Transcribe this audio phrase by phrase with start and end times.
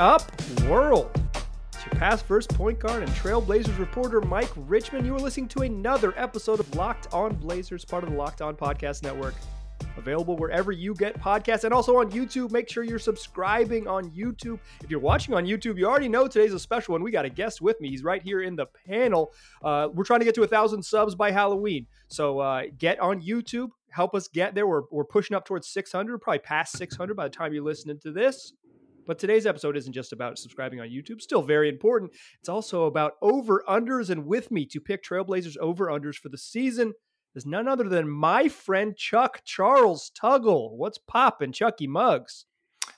[0.00, 0.32] up,
[0.62, 1.10] world?
[1.74, 5.04] It's your past first point guard and Trailblazers reporter Mike Richman.
[5.04, 8.56] You are listening to another episode of Locked On Blazers, part of the Locked On
[8.56, 9.34] Podcast Network.
[9.98, 12.50] Available wherever you get podcasts and also on YouTube.
[12.50, 14.58] Make sure you're subscribing on YouTube.
[14.82, 17.02] If you're watching on YouTube, you already know today's a special one.
[17.02, 17.90] We got a guest with me.
[17.90, 19.34] He's right here in the panel.
[19.62, 21.86] Uh, we're trying to get to a thousand subs by Halloween.
[22.08, 23.68] So uh, get on YouTube.
[23.90, 24.66] Help us get there.
[24.66, 28.12] We're, we're pushing up towards 600, probably past 600 by the time you're listening to
[28.12, 28.54] this.
[29.06, 32.12] But today's episode isn't just about subscribing on YouTube, still very important.
[32.40, 36.38] It's also about over unders and with me to pick Trailblazers over unders for the
[36.38, 36.92] season
[37.34, 40.72] is none other than my friend Chuck Charles Tuggle.
[40.72, 42.46] What's poppin', Chucky Muggs?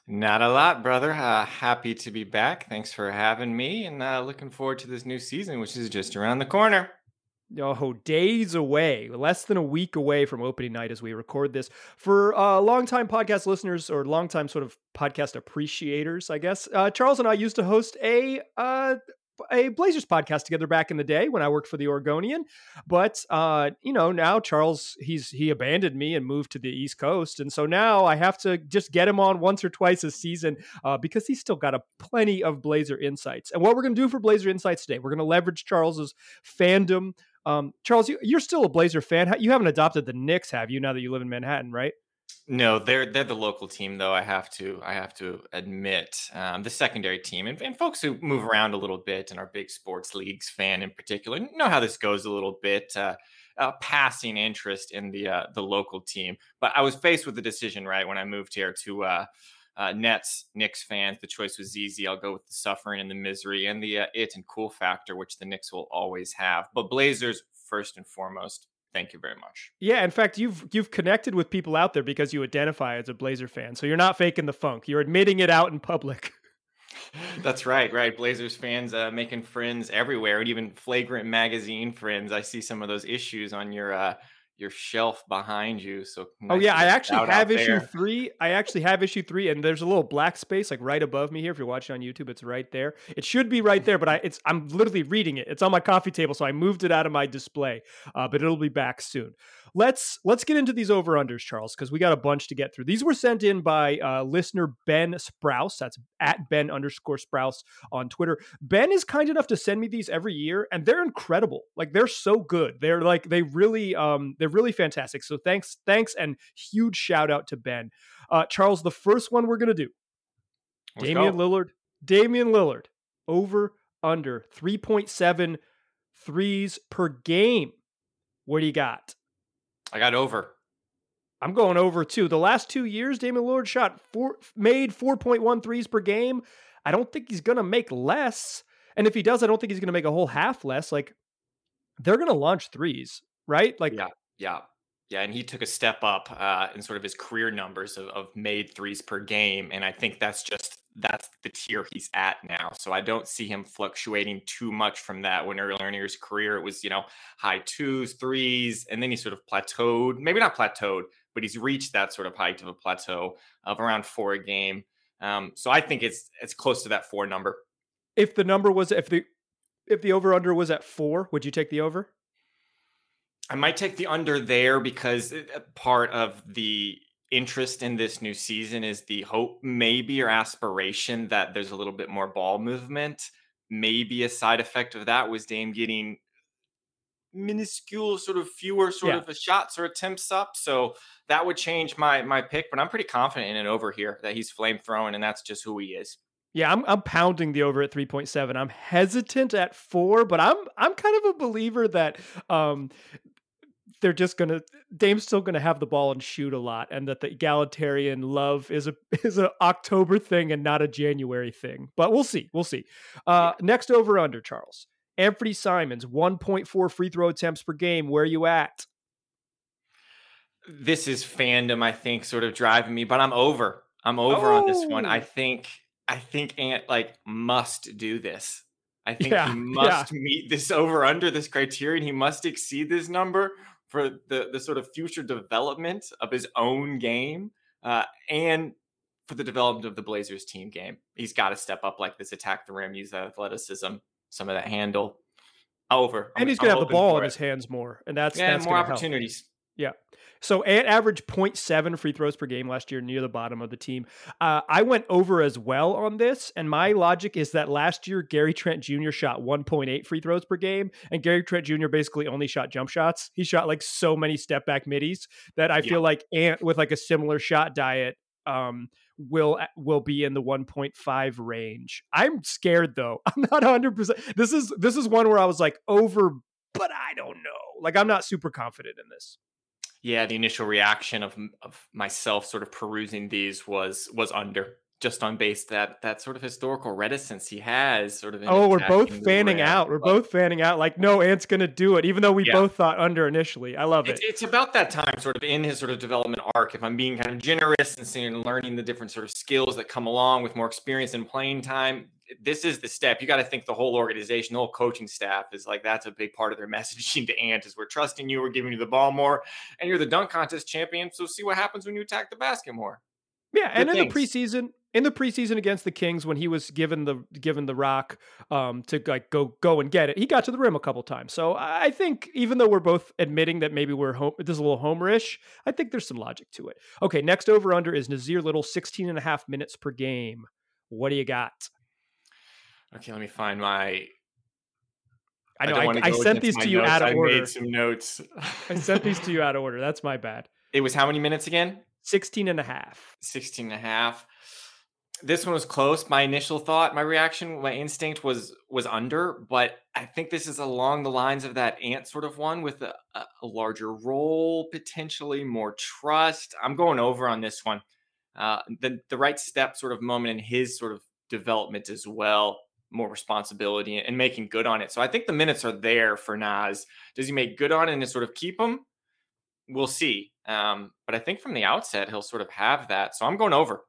[0.07, 1.13] Not a lot, brother.
[1.13, 2.69] Uh, happy to be back.
[2.69, 6.17] Thanks for having me, and uh, looking forward to this new season, which is just
[6.17, 6.91] around the corner.
[7.59, 11.69] Oh, days away, less than a week away from opening night as we record this.
[11.97, 17.19] For uh, longtime podcast listeners or longtime sort of podcast appreciators, I guess, uh, Charles
[17.19, 18.97] and I used to host a uh,
[19.51, 22.45] a Blazers podcast together back in the day when I worked for the Oregonian.
[22.87, 26.99] But uh, you know, now Charles he's he abandoned me and moved to the East
[26.99, 30.11] Coast, and so now I have to just get him on once or twice a
[30.11, 33.51] season uh, because he's still got a plenty of Blazer insights.
[33.51, 36.15] And what we're going to do for Blazer insights today, we're going to leverage Charles's
[36.45, 37.13] fandom.
[37.45, 39.35] Um, Charles, you, you're still a Blazer fan.
[39.39, 40.81] You haven't adopted the Knicks, have you?
[40.81, 41.93] Now that you live in Manhattan, right?
[42.49, 44.13] No, they're they're the local team though.
[44.13, 48.19] I have to I have to admit um, the secondary team and, and folks who
[48.21, 51.81] move around a little bit and are big sports leagues fan in particular know how
[51.81, 52.93] this goes a little bit.
[52.97, 53.15] Uh,
[53.59, 57.43] uh, passing interest in the uh, the local team, but I was faced with the
[57.43, 59.05] decision right when I moved here to
[59.77, 61.19] uh, Nets Knicks fans.
[61.21, 62.07] The choice was easy.
[62.07, 65.17] I'll go with the suffering and the misery and the uh, it and cool factor,
[65.17, 66.67] which the Knicks will always have.
[66.75, 69.73] But Blazers first and foremost Thank you very much.
[69.81, 73.15] Yeah, in fact, you've you've connected with people out there because you identify as a
[73.15, 73.75] Blazer fan.
[73.75, 74.87] So you're not faking the funk.
[74.87, 76.33] You're admitting it out in public.
[77.43, 78.15] That's right, right.
[78.15, 82.33] Blazers fans uh, making friends everywhere, and even flagrant magazine friends.
[82.33, 84.15] I see some of those issues on your uh,
[84.57, 86.05] your shelf behind you.
[86.05, 87.81] So oh yeah, I actually have issue there.
[87.81, 88.31] three.
[88.41, 91.41] I actually have issue three, and there's a little black space like right above me
[91.41, 91.53] here.
[91.53, 92.95] If you're watching on YouTube, it's right there.
[93.17, 95.49] It should be right there, but I it's I'm literally reading it.
[95.49, 97.83] It's on my coffee table, so I moved it out of my display.
[98.15, 99.35] Uh, but it'll be back soon
[99.75, 102.75] let's let's get into these over unders, Charles, because we got a bunch to get
[102.75, 102.85] through.
[102.85, 105.79] These were sent in by uh, listener Ben Sprouse.
[105.79, 108.39] That's at Ben underscore Sprouse on Twitter.
[108.61, 111.63] Ben is kind enough to send me these every year, and they're incredible.
[111.77, 112.79] Like they're so good.
[112.81, 115.23] They're like they really um they're really fantastic.
[115.23, 117.91] So thanks thanks and huge shout out to Ben.
[118.31, 119.89] Uh, Charles, the first one we're gonna do.
[120.97, 121.49] Let's Damian go.
[121.49, 121.69] Lillard.
[122.05, 122.87] Damian Lillard
[123.29, 125.57] over under 3.7
[126.25, 127.73] threes per game.
[128.45, 129.15] What do you got?
[129.93, 130.55] I got over.
[131.41, 132.29] I'm going over too.
[132.29, 136.43] The last two years, Damian Lillard shot four, made 4.1 threes per game.
[136.85, 138.63] I don't think he's going to make less.
[138.97, 140.93] And if he does, I don't think he's going to make a whole half less.
[140.93, 141.15] Like
[141.99, 143.79] they're going to launch threes, right?
[143.81, 144.09] Like, yeah,
[144.43, 144.59] yeah,
[145.09, 145.23] yeah.
[145.23, 148.27] And he took a step up uh, in sort of his career numbers of, of
[148.35, 149.71] made threes per game.
[149.73, 152.71] And I think that's just that's the tier he's at now.
[152.79, 155.47] So I don't see him fluctuating too much from that.
[155.47, 157.05] When earlier in his career, it was, you know,
[157.39, 160.19] high twos, threes, and then he sort of plateaued.
[160.19, 161.05] Maybe not plateaued,
[161.35, 164.83] but he's reached that sort of height of a plateau of around four a game.
[165.21, 167.59] Um, so I think it's it's close to that four number.
[168.17, 169.25] If the number was if the
[169.87, 172.11] if the over under was at four, would you take the over?
[173.53, 176.99] I might take the under there because uh, part of the
[177.31, 181.93] interest in this new season is the hope, maybe, or aspiration that there's a little
[181.93, 183.31] bit more ball movement.
[183.69, 186.17] Maybe a side effect of that was Dame getting
[187.35, 189.31] minuscule, sort of fewer sort yeah.
[189.31, 190.53] of shots or attempts up.
[190.55, 190.95] So
[191.29, 192.71] that would change my my pick.
[192.71, 195.63] But I'm pretty confident in an over here that he's flame throwing, and that's just
[195.63, 196.17] who he is.
[196.55, 198.57] Yeah, I'm I'm pounding the over at 3.7.
[198.57, 202.19] I'm hesitant at 4, but I'm I'm kind of a believer that
[202.51, 202.91] um
[204.03, 204.61] they're just gonna
[204.95, 208.71] Dame's still gonna have the ball and shoot a lot, and that the egalitarian love
[208.71, 208.95] is a
[209.25, 211.89] is a October thing and not a January thing.
[211.97, 212.85] But we'll see, we'll see.
[213.27, 213.65] Uh, yeah.
[213.65, 218.09] Next over under Charles Anthony Simons, one point four free throw attempts per game.
[218.09, 218.87] Where are you at?
[220.69, 223.83] This is fandom, I think, sort of driving me, but I'm over.
[224.05, 224.59] I'm over oh.
[224.59, 225.07] on this one.
[225.07, 225.23] I oh.
[225.23, 225.69] think
[226.09, 228.63] I think Ant like must do this.
[229.05, 230.19] I think yeah, he must yeah.
[230.21, 232.05] meet this over under this criterion.
[232.05, 233.53] He must exceed this number
[233.89, 237.51] for the the sort of future development of his own game
[237.83, 238.73] uh, and
[239.29, 240.99] for the development of the Blazers team game.
[241.15, 243.95] He's got to step up like this, attack the rim, use that athleticism,
[244.31, 245.17] some of that handle.
[245.91, 248.53] Over, and I'm, he's gonna have the ball in his hands more, and that's yeah,
[248.53, 249.45] that's more opportunities.
[249.77, 249.95] Help.
[249.95, 250.02] Yeah.
[250.43, 253.77] So Ant averaged 0.7 free throws per game last year, near the bottom of the
[253.77, 254.07] team.
[254.41, 258.23] Uh, I went over as well on this, and my logic is that last year
[258.23, 259.11] Gary Trent Jr.
[259.11, 261.89] shot 1.8 free throws per game, and Gary Trent Jr.
[261.89, 263.31] basically only shot jump shots.
[263.35, 265.91] He shot like so many step back middies that I yeah.
[265.91, 268.17] feel like Ant with like a similar shot diet
[268.47, 268.89] um,
[269.19, 272.03] will will be in the 1.5 range.
[272.13, 273.19] I'm scared though.
[273.27, 274.35] I'm not 100%.
[274.35, 276.33] This is this is one where I was like over
[276.75, 277.81] but I don't know.
[277.81, 279.39] Like I'm not super confident in this
[280.03, 285.25] yeah, the initial reaction of of myself sort of perusing these was was under just
[285.25, 289.25] on base that that sort of historical reticence he has sort of oh we're both
[289.25, 292.45] fanning out we're both fanning out like no ant's gonna do it even though we
[292.47, 292.53] yeah.
[292.53, 295.65] both thought under initially i love it it's, it's, about that time sort of in
[295.65, 298.83] his sort of development arc if i'm being kind of generous and seeing learning the
[298.83, 302.07] different sort of skills that come along with more experience and playing time
[302.41, 303.21] this is the step.
[303.21, 306.11] You got to think the whole organization, the whole coaching staff is like that's a
[306.11, 308.87] big part of their messaging to Ant is we're trusting you, we're giving you the
[308.87, 309.43] ball more,
[309.81, 311.11] and you're the dunk contest champion.
[311.13, 313.01] So see what happens when you attack the basket more.
[313.53, 314.15] Yeah, Good and in things.
[314.15, 317.75] the preseason, in the preseason against the Kings, when he was given the given the
[317.75, 318.19] rock
[318.51, 321.03] um, to like go go and get it, he got to the rim a couple
[321.03, 321.33] times.
[321.33, 324.63] So I think even though we're both admitting that maybe we're home, this is a
[324.63, 325.37] little homerish,
[325.67, 326.79] I think there's some logic to it.
[327.03, 330.45] Okay, next over under is Nassir Little, 16 and a half minutes per game.
[330.89, 331.69] What do you got?
[332.97, 334.07] Okay, let me find my.
[335.61, 335.77] I know.
[335.77, 336.91] I, I, I sent these to you notes.
[336.91, 337.33] out of order.
[337.33, 338.21] I made some notes.
[338.69, 339.81] I sent these to you out of order.
[339.81, 340.49] That's my bad.
[340.73, 341.81] It was how many minutes again?
[342.03, 343.17] 16 and a half.
[343.21, 344.27] 16 and a half.
[345.23, 346.09] This one was close.
[346.11, 350.59] My initial thought, my reaction, my instinct was was under, but I think this is
[350.59, 355.45] along the lines of that ant sort of one with a, a larger role, potentially
[355.45, 356.57] more trust.
[356.61, 357.83] I'm going over on this one.
[358.35, 362.59] Uh, the the right step sort of moment in his sort of development as well
[362.93, 364.93] more responsibility and making good on it.
[364.93, 366.87] So I think the minutes are there for Nas.
[367.17, 368.81] Does he make good on it and sort of keep them?
[369.69, 370.31] We'll see.
[370.47, 373.15] Um, but I think from the outset he'll sort of have that.
[373.15, 373.83] So I'm going over.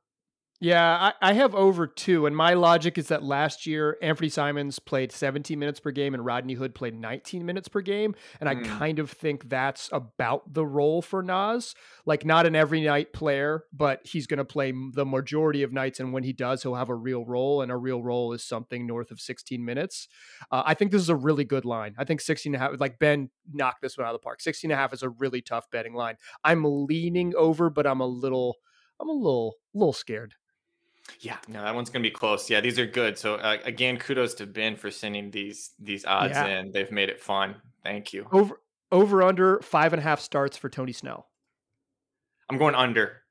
[0.63, 4.79] Yeah, I, I, have over two, and my logic is that last year Anfernee Simons
[4.79, 8.53] played 17 minutes per game and Rodney Hood played 19 minutes per game, and mm.
[8.53, 8.77] I hmm.
[8.77, 11.75] kind of think that's about the role for Nas.
[12.05, 15.99] Like not an every night player, but he's going to play the majority of nights,
[15.99, 18.87] and when he does, he'll have a real role, and a real role is something
[18.87, 20.07] north of 16 minutes.
[20.49, 21.93] Uh, I think this is a really good line.
[21.97, 24.39] I think 16 and a half, like Ben knocked this one out of the park.
[24.39, 26.15] 16 and a half is a really tough betting line.
[26.41, 28.55] I'm leaning over, but I'm a little,
[29.01, 30.35] I'm a little, little scared.
[31.19, 32.49] Yeah, no, that one's gonna be close.
[32.49, 33.17] Yeah, these are good.
[33.17, 36.59] So uh, again, kudos to Ben for sending these these odds yeah.
[36.59, 36.71] in.
[36.71, 37.55] They've made it fun.
[37.83, 38.27] Thank you.
[38.31, 38.59] Over
[38.91, 41.27] over under five and a half starts for Tony Snell.
[42.49, 43.21] I'm going under.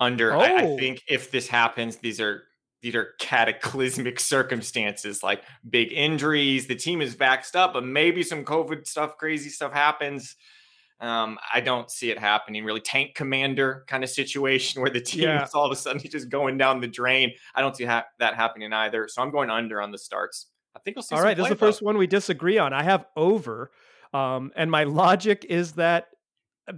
[0.00, 0.34] Under.
[0.34, 0.40] Oh.
[0.40, 0.76] I, I oh.
[0.76, 2.44] think if this happens, these are
[2.82, 6.66] these are cataclysmic circumstances like big injuries.
[6.66, 10.36] The team is vaxxed up, but maybe some COVID stuff, crazy stuff happens.
[11.00, 12.80] Um, I don't see it happening really.
[12.80, 15.44] Tank commander kind of situation where the team yeah.
[15.44, 17.32] is all of a sudden just going down the drain.
[17.54, 19.08] I don't see ha- that happening either.
[19.08, 20.46] So I'm going under on the starts.
[20.76, 21.14] I think we'll see.
[21.14, 22.72] All right, this is the first one we disagree on.
[22.72, 23.70] I have over,
[24.12, 26.08] um, and my logic is that
[26.68, 26.72] uh,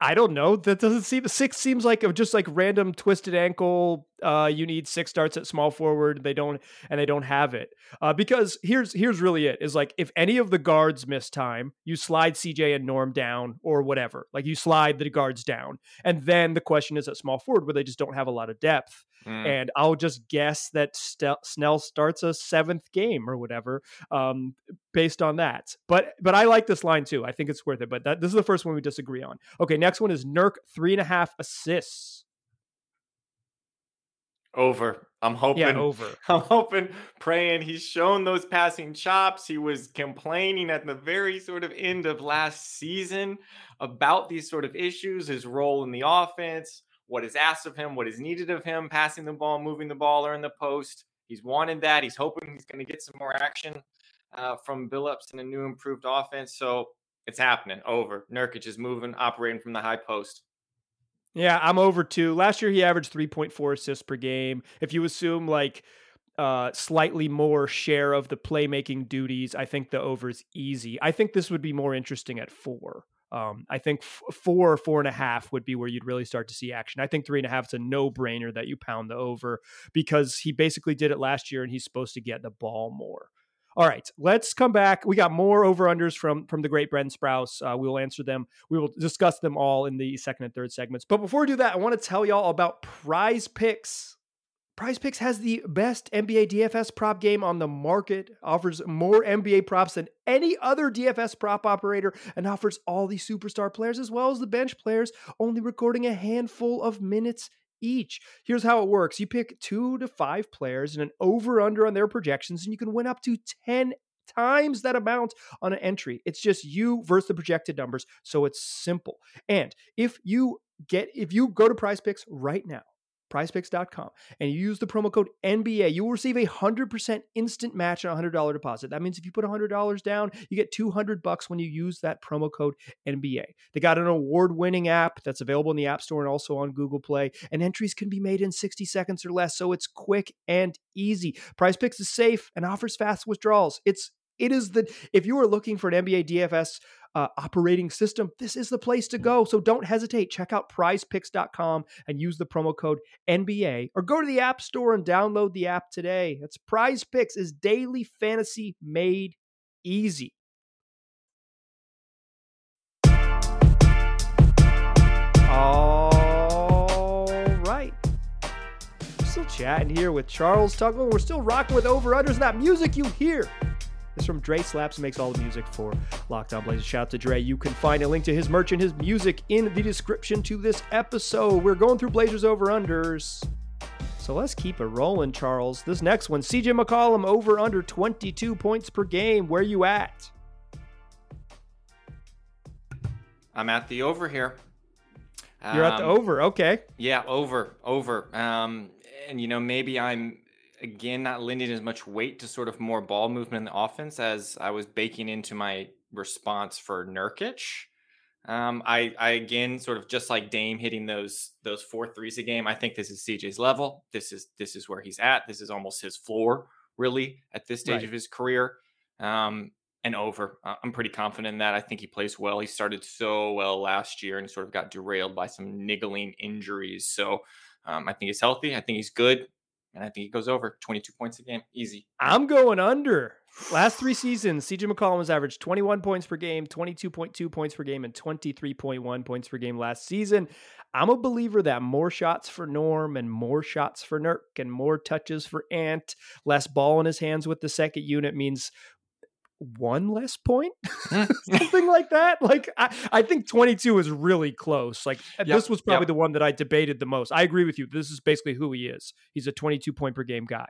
[0.00, 0.56] I don't know.
[0.56, 4.08] That doesn't seem six seems like just like random twisted ankle.
[4.22, 6.22] Uh, you need six starts at small forward.
[6.22, 7.70] They don't, and they don't have it.
[8.00, 11.72] Uh, because here's here's really it is like if any of the guards miss time,
[11.84, 14.26] you slide CJ and Norm down or whatever.
[14.32, 17.74] Like you slide the guards down, and then the question is at small forward where
[17.74, 19.04] they just don't have a lot of depth.
[19.26, 19.46] Mm.
[19.46, 24.54] And I'll just guess that St- Snell starts a seventh game or whatever, um,
[24.92, 25.76] based on that.
[25.88, 27.24] But but I like this line too.
[27.24, 27.90] I think it's worth it.
[27.90, 29.36] But that, this is the first one we disagree on.
[29.60, 32.24] Okay, next one is Nurk three and a half assists.
[34.54, 35.06] Over.
[35.22, 35.60] I'm hoping.
[35.60, 36.06] Yeah, over.
[36.28, 36.88] I'm hoping,
[37.18, 37.62] praying.
[37.62, 39.46] He's shown those passing chops.
[39.46, 43.38] He was complaining at the very sort of end of last season
[43.80, 47.94] about these sort of issues, his role in the offense, what is asked of him,
[47.94, 51.04] what is needed of him, passing the ball, moving the ball, or in the post.
[51.26, 52.02] He's wanted that.
[52.02, 53.82] He's hoping he's going to get some more action
[54.34, 56.56] uh, from Billups in a new improved offense.
[56.56, 56.86] So
[57.26, 57.80] it's happening.
[57.86, 58.26] Over.
[58.32, 60.42] Nurkic is moving, operating from the high post.
[61.34, 62.34] Yeah, I'm over two.
[62.34, 64.62] Last year he averaged 3.4 assists per game.
[64.80, 65.84] If you assume like
[66.38, 70.98] uh, slightly more share of the playmaking duties, I think the over is easy.
[71.00, 73.04] I think this would be more interesting at four.
[73.32, 76.24] Um, I think f- four or four and a half would be where you'd really
[76.24, 77.00] start to see action.
[77.00, 79.60] I think three and a half is a no brainer that you pound the over
[79.92, 83.28] because he basically did it last year and he's supposed to get the ball more.
[83.76, 85.06] All right, let's come back.
[85.06, 87.62] We got more over unders from from the great Brendan Sprouse.
[87.62, 88.46] Uh, we will answer them.
[88.68, 91.04] We will discuss them all in the second and third segments.
[91.04, 94.16] But before we do that, I want to tell y'all about Prize Picks
[94.80, 99.66] Prize Picks has the best NBA DFS prop game on the market, offers more NBA
[99.66, 104.30] props than any other DFS prop operator, and offers all the superstar players as well
[104.30, 107.50] as the bench players, only recording a handful of minutes
[107.80, 108.20] each.
[108.44, 111.94] Here's how it works you pick two to five players and an over under on
[111.94, 113.92] their projections, and you can win up to 10
[114.36, 116.22] times that amount on an entry.
[116.24, 118.06] It's just you versus the projected numbers.
[118.22, 119.18] So it's simple.
[119.48, 120.58] And if you
[120.88, 122.82] get, if you go to prize picks right now,
[123.30, 128.04] prizepicks.com and you use the promo code NBA, you will receive a 100% instant match
[128.04, 128.90] on a $100 deposit.
[128.90, 132.22] That means if you put $100 down, you get 200 bucks when you use that
[132.22, 132.74] promo code
[133.08, 133.44] NBA.
[133.74, 137.00] They got an award-winning app that's available in the App Store and also on Google
[137.00, 140.78] Play, and entries can be made in 60 seconds or less, so it's quick and
[140.94, 141.36] easy.
[141.56, 143.80] Prize Picks is safe and offers fast withdrawals.
[143.84, 144.10] It's
[144.40, 146.80] it is the if you are looking for an NBA DFS
[147.14, 149.44] uh, operating system, this is the place to go.
[149.44, 150.30] So don't hesitate.
[150.30, 152.98] Check out prizepicks.com and use the promo code
[153.28, 156.38] NBA or go to the App Store and download the app today.
[156.40, 159.34] That's Prize Picks is daily fantasy made
[159.84, 160.34] easy.
[165.48, 167.26] All
[167.64, 167.92] right.
[169.18, 171.10] We're still chatting here with Charles Tuggle.
[171.12, 172.36] We're still rocking with over unders.
[172.36, 173.48] That music you hear
[174.16, 175.92] is from Dre Slaps, makes all the music for
[176.28, 176.84] Locked On Blazers.
[176.84, 177.40] Shout out to Dre.
[177.40, 180.56] You can find a link to his merch and his music in the description to
[180.56, 181.62] this episode.
[181.62, 183.44] We're going through Blazers over unders.
[184.18, 185.82] So let's keep it rolling, Charles.
[185.82, 189.48] This next one, CJ McCollum over under 22 points per game.
[189.48, 190.30] Where you at?
[193.54, 194.56] I'm at the over here.
[195.62, 196.80] You're um, at the um, over, okay.
[196.96, 198.28] Yeah, over, over.
[198.32, 198.90] Um,
[199.28, 200.38] and you know, maybe I'm
[200.82, 204.18] again not lending as much weight to sort of more ball movement in the offense
[204.18, 207.60] as I was baking into my response for Nurkic.
[208.46, 212.42] Um, I, I again sort of just like Dame hitting those those four threes a
[212.42, 212.66] game.
[212.66, 214.04] I think this is CJ's level.
[214.12, 215.46] This is this is where he's at.
[215.46, 218.04] This is almost his floor, really, at this stage right.
[218.04, 218.76] of his career.
[219.18, 219.72] Um,
[220.02, 220.58] and over.
[220.64, 221.74] I'm pretty confident in that.
[221.74, 222.58] I think he plays well.
[222.58, 227.04] He started so well last year and sort of got derailed by some niggling injuries.
[227.06, 227.40] So
[227.84, 228.74] um, I think he's healthy.
[228.74, 229.46] I think he's good
[229.94, 232.06] and I think he goes over 22 points a game, easy.
[232.20, 233.34] I'm going under.
[233.72, 238.04] Last three seasons, CJ McCollum has averaged 21 points per game, 22.2 points per game,
[238.04, 240.48] and 23.1 points per game last season.
[240.94, 244.98] I'm a believer that more shots for Norm and more shots for Nurk and more
[244.98, 248.70] touches for Ant, less ball in his hands with the second unit means
[249.60, 250.72] one less point,
[251.08, 251.30] mm.
[251.58, 252.40] something like that.
[252.42, 255.06] Like I, I think 22 is really close.
[255.06, 256.08] Like yep, this was probably yep.
[256.08, 257.30] the one that I debated the most.
[257.30, 257.86] I agree with you.
[257.86, 259.12] This is basically who he is.
[259.32, 260.68] He's a 22 point per game guy.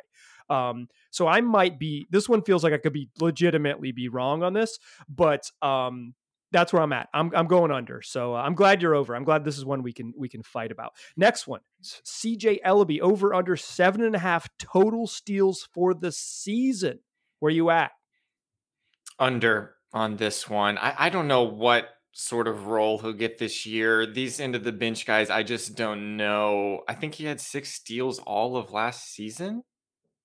[0.48, 2.08] Um, so I might be.
[2.10, 4.78] This one feels like I could be legitimately be wrong on this,
[5.08, 6.14] but um,
[6.52, 7.08] that's where I'm at.
[7.14, 8.02] I'm I'm going under.
[8.02, 9.14] So uh, I'm glad you're over.
[9.14, 10.94] I'm glad this is one we can we can fight about.
[11.16, 16.98] Next one, CJ Elleby over under seven and a half total steals for the season.
[17.38, 17.92] Where you at?
[19.20, 20.78] Under on this one.
[20.78, 24.06] I, I don't know what sort of role he'll get this year.
[24.06, 26.82] These end of the bench guys, I just don't know.
[26.88, 29.62] I think he had six steals all of last season.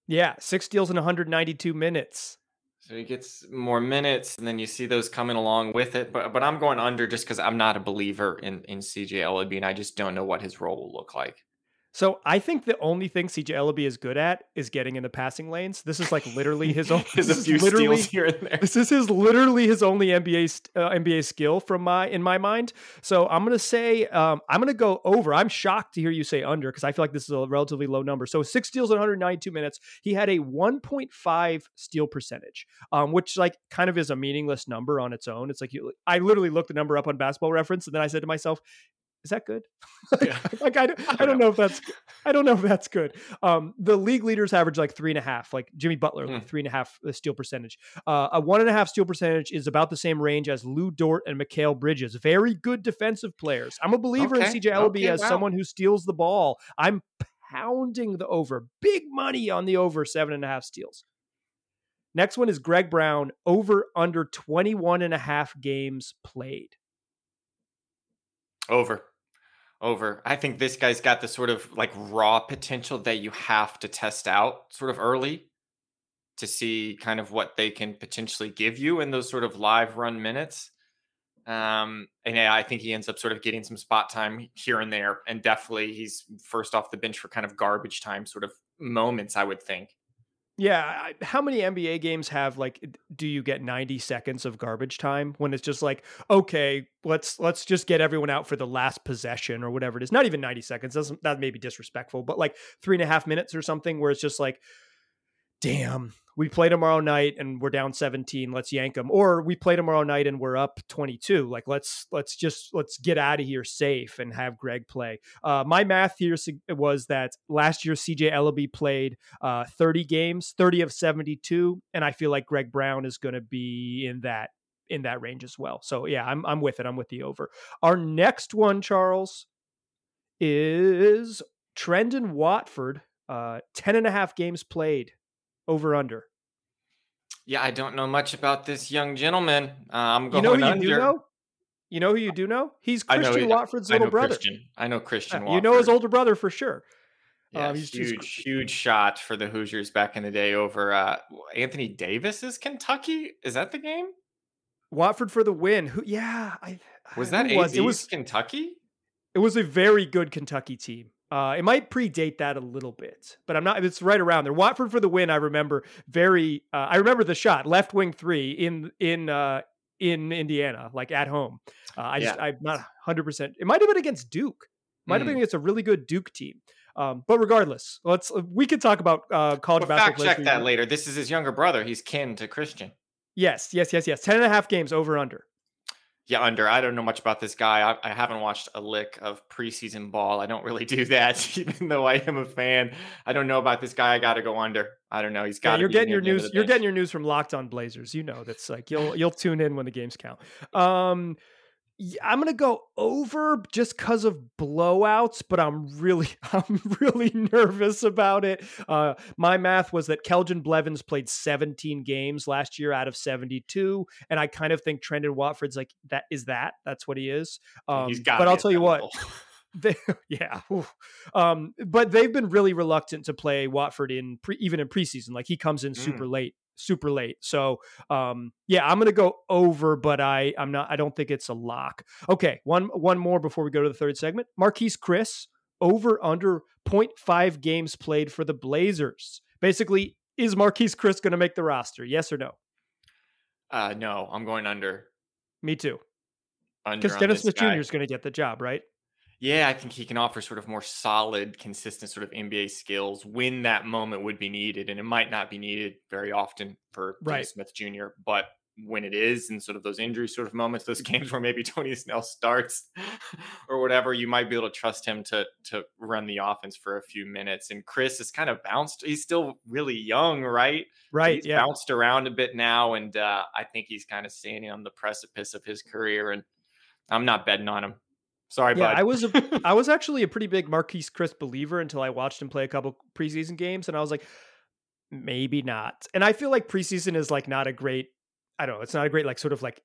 [0.08, 2.38] Yeah, six steals in 192 minutes.
[2.80, 6.14] So he gets more minutes, and then you see those coming along with it.
[6.14, 9.56] But but I'm going under just because I'm not a believer in in CJ Elleby,
[9.56, 11.44] and I just don't know what his role will look like.
[11.96, 15.10] So I think the only thing CJ Elleby is good at is getting in the
[15.10, 15.82] passing lanes.
[15.82, 17.06] This is like literally his own.
[17.14, 18.58] his a few literally, steals here and there.
[18.60, 22.74] This is his literally his only NBA uh, NBA skill from my in my mind.
[23.02, 25.34] So I'm gonna say um, I'm gonna go over.
[25.34, 27.88] I'm shocked to hear you say under because I feel like this is a relatively
[27.88, 28.25] low number.
[28.25, 29.80] So six steals in 192 minutes.
[30.02, 35.00] He had a 1.5 steal percentage, um, which like kind of is a meaningless number
[35.00, 35.50] on its own.
[35.50, 38.08] It's like you, I literally looked the number up on Basketball Reference and then I
[38.08, 38.60] said to myself,
[39.25, 39.63] is that good?
[40.22, 40.38] Yeah.
[40.62, 40.89] like I,
[41.20, 41.48] I, don't know.
[41.48, 41.82] if that's
[42.25, 43.15] I don't know if that's good.
[43.41, 45.51] Um, the league leaders average like three and a half.
[45.51, 46.34] Like Jimmy Butler, mm.
[46.34, 46.48] like hmm.
[46.48, 47.79] three and a half uh, steal percentage.
[48.05, 50.91] Uh, a one and a half steal percentage is about the same range as Lou
[50.91, 52.13] Dort and Mikal Bridges.
[52.22, 53.79] Very good defensive players.
[53.82, 54.46] I'm a believer okay.
[54.46, 55.29] in CJ Elleby okay, as wow.
[55.29, 56.60] someone who steals the ball.
[56.77, 57.01] I'm
[57.51, 58.67] pounding the over.
[58.79, 61.03] Big money on the over seven and a half steals.
[62.13, 66.75] Next one is Greg Brown over under 21 and a half games played.
[68.70, 69.03] Over
[69.86, 70.22] over.
[70.25, 73.88] I think this guy's got the sort of like raw potential that you have to
[73.88, 75.46] test out sort of early
[76.38, 79.96] to see kind of what they can potentially give you in those sort of live
[79.96, 80.72] run minutes.
[81.48, 84.80] Um, and yeah, I think he ends up sort of getting some spot time here
[84.80, 85.20] and there.
[85.27, 89.38] And definitely he's first off the bench for kind of garbage time sort of moments,
[89.38, 89.95] I would think.
[90.57, 95.35] Yeah, how many NBA games have like do you get 90 seconds of garbage time
[95.38, 99.63] when it's just like okay, let's let's just get everyone out for the last possession
[99.63, 100.13] or whatever it is.
[100.13, 100.93] Not even 90 seconds.
[100.93, 104.12] Doesn't that may be disrespectful, but like three and a half minutes or something where
[104.12, 104.62] it's just like,
[105.62, 109.75] damn, we play tomorrow night and we're down 17 let's yank them or we play
[109.75, 113.63] tomorrow night and we're up 22 like let's let's just let's get out of here
[113.63, 115.19] safe and have greg play.
[115.43, 116.35] Uh, my math here
[116.69, 122.12] was that last year cj elleby played uh, 30 games 30 of 72 and i
[122.12, 124.50] feel like greg brown is going to be in that
[124.88, 125.79] in that range as well.
[125.81, 126.85] So yeah i'm, I'm with it.
[126.85, 127.50] I'm with the over.
[127.81, 129.47] Our next one charles
[130.39, 131.41] is
[131.77, 135.12] trendon watford uh, 10 and a half games played
[135.67, 136.25] over under.
[137.45, 139.72] Yeah, I don't know much about this young gentleman.
[139.93, 140.84] Uh, I'm going you know who under.
[140.84, 141.24] You do know?
[141.89, 142.72] You know who you do know?
[142.81, 144.36] He's Christian Watford's little brother.
[144.36, 144.63] Christian.
[144.77, 145.45] I know Christian.
[145.45, 146.84] Yeah, you know his older brother for sure.
[147.51, 148.45] Yeah, um, he's, huge, he's...
[148.45, 151.17] huge shot for the Hoosiers back in the day over uh,
[151.55, 153.31] Anthony is Kentucky.
[153.43, 154.07] Is that the game?
[154.91, 155.88] Watford for the win.
[155.88, 156.03] Who?
[156.05, 156.79] Yeah, I
[157.15, 157.51] was that.
[157.51, 158.74] Was it was Kentucky?
[159.34, 161.12] It was a very good Kentucky team.
[161.32, 163.84] Uh, it might predate that a little bit, but I'm not.
[163.84, 164.53] It's right around there.
[164.53, 165.29] Watford for the win.
[165.29, 166.63] I remember very.
[166.72, 169.62] Uh, I remember the shot, left wing three in in uh,
[170.00, 171.60] in Indiana, like at home.
[171.98, 173.24] Uh, I just I'm not 100.
[173.24, 174.67] percent It might have been against Duke.
[175.08, 175.32] Might have mm.
[175.32, 176.62] been against a really good Duke team.
[176.96, 180.25] Um, but regardless, let's we could talk about uh, college well, basketball.
[180.25, 180.86] Fact check that later.
[180.86, 181.84] This is his younger brother.
[181.84, 182.91] He's kin to Christian.
[183.36, 184.22] Yes, yes, yes, yes.
[184.22, 185.46] Ten and a half games over under.
[186.27, 186.67] Yeah, under.
[186.67, 187.82] I don't know much about this guy.
[187.82, 190.39] I, I, haven't watched a lick of preseason ball.
[190.39, 192.96] I don't really do that, even though I am a fan.
[193.27, 194.15] I don't know about this guy.
[194.15, 194.89] I got to go under.
[195.12, 195.46] I don't know.
[195.46, 195.74] He's got.
[195.74, 196.50] Yeah, you're getting your news.
[196.51, 198.15] You're getting your news from Locked On Blazers.
[198.15, 200.39] You know that's like you'll you'll tune in when the games count.
[200.74, 201.38] Um,
[202.22, 208.44] I'm gonna go over just because of blowouts, but I'm really, I'm really nervous about
[208.44, 208.64] it.
[208.88, 214.06] Uh, my math was that Keljin Blevins played 17 games last year out of 72,
[214.30, 216.24] and I kind of think Trendon Watford's like that.
[216.30, 217.60] Is that that's what he is?
[217.88, 219.04] Um, but I'll tell you what.
[219.78, 219.96] They,
[220.30, 220.62] yeah,
[221.34, 225.32] um, but they've been really reluctant to play Watford in pre, even in preseason.
[225.32, 225.98] Like he comes in mm.
[225.98, 227.38] super late super late.
[227.41, 227.77] So
[228.10, 230.91] um, yeah, I'm gonna go over, but I I'm not.
[230.91, 232.03] I don't think it's a lock.
[232.29, 234.48] Okay, one one more before we go to the third segment.
[234.59, 235.48] Marquese Chriss
[235.81, 239.42] over under 0.5 games played for the Blazers.
[239.61, 242.05] Basically, is Marquese Chriss going to make the roster?
[242.05, 242.51] Yes or no?
[243.72, 245.05] Uh, no, I'm going under.
[245.61, 246.00] Me too.
[246.90, 247.79] Because Dennis Smith Jr.
[247.79, 248.81] is going to get the job, right?
[249.39, 253.25] Yeah, I think he can offer sort of more solid, consistent sort of NBA skills
[253.25, 254.89] when that moment would be needed.
[254.89, 257.45] And it might not be needed very often for right.
[257.45, 258.45] Smith Jr., but
[258.83, 261.63] when it is and sort of those injury sort of moments, those games where maybe
[261.63, 262.89] Tony Snell starts
[263.69, 266.98] or whatever, you might be able to trust him to to run the offense for
[266.98, 267.71] a few minutes.
[267.71, 269.03] And Chriss is kind of bounced.
[269.05, 270.85] He's still really young, right?
[271.11, 271.35] Right.
[271.35, 271.63] He's yeah.
[271.63, 274.91] bounced around a bit now, and uh, I think he's kind of standing on the
[274.91, 276.31] precipice of his career.
[276.31, 276.43] And
[277.09, 277.95] I'm not betting on him.
[278.50, 279.00] Sorry, yeah, bud.
[279.00, 282.42] I was a, I was actually a pretty big Marquese Chriss believer until I watched
[282.42, 284.25] him play a couple preseason games, and I was like,
[285.12, 286.05] maybe not.
[286.14, 288.10] And I feel like preseason is like not a great.
[288.58, 288.81] I don't know.
[288.81, 289.81] It's not a great like sort of like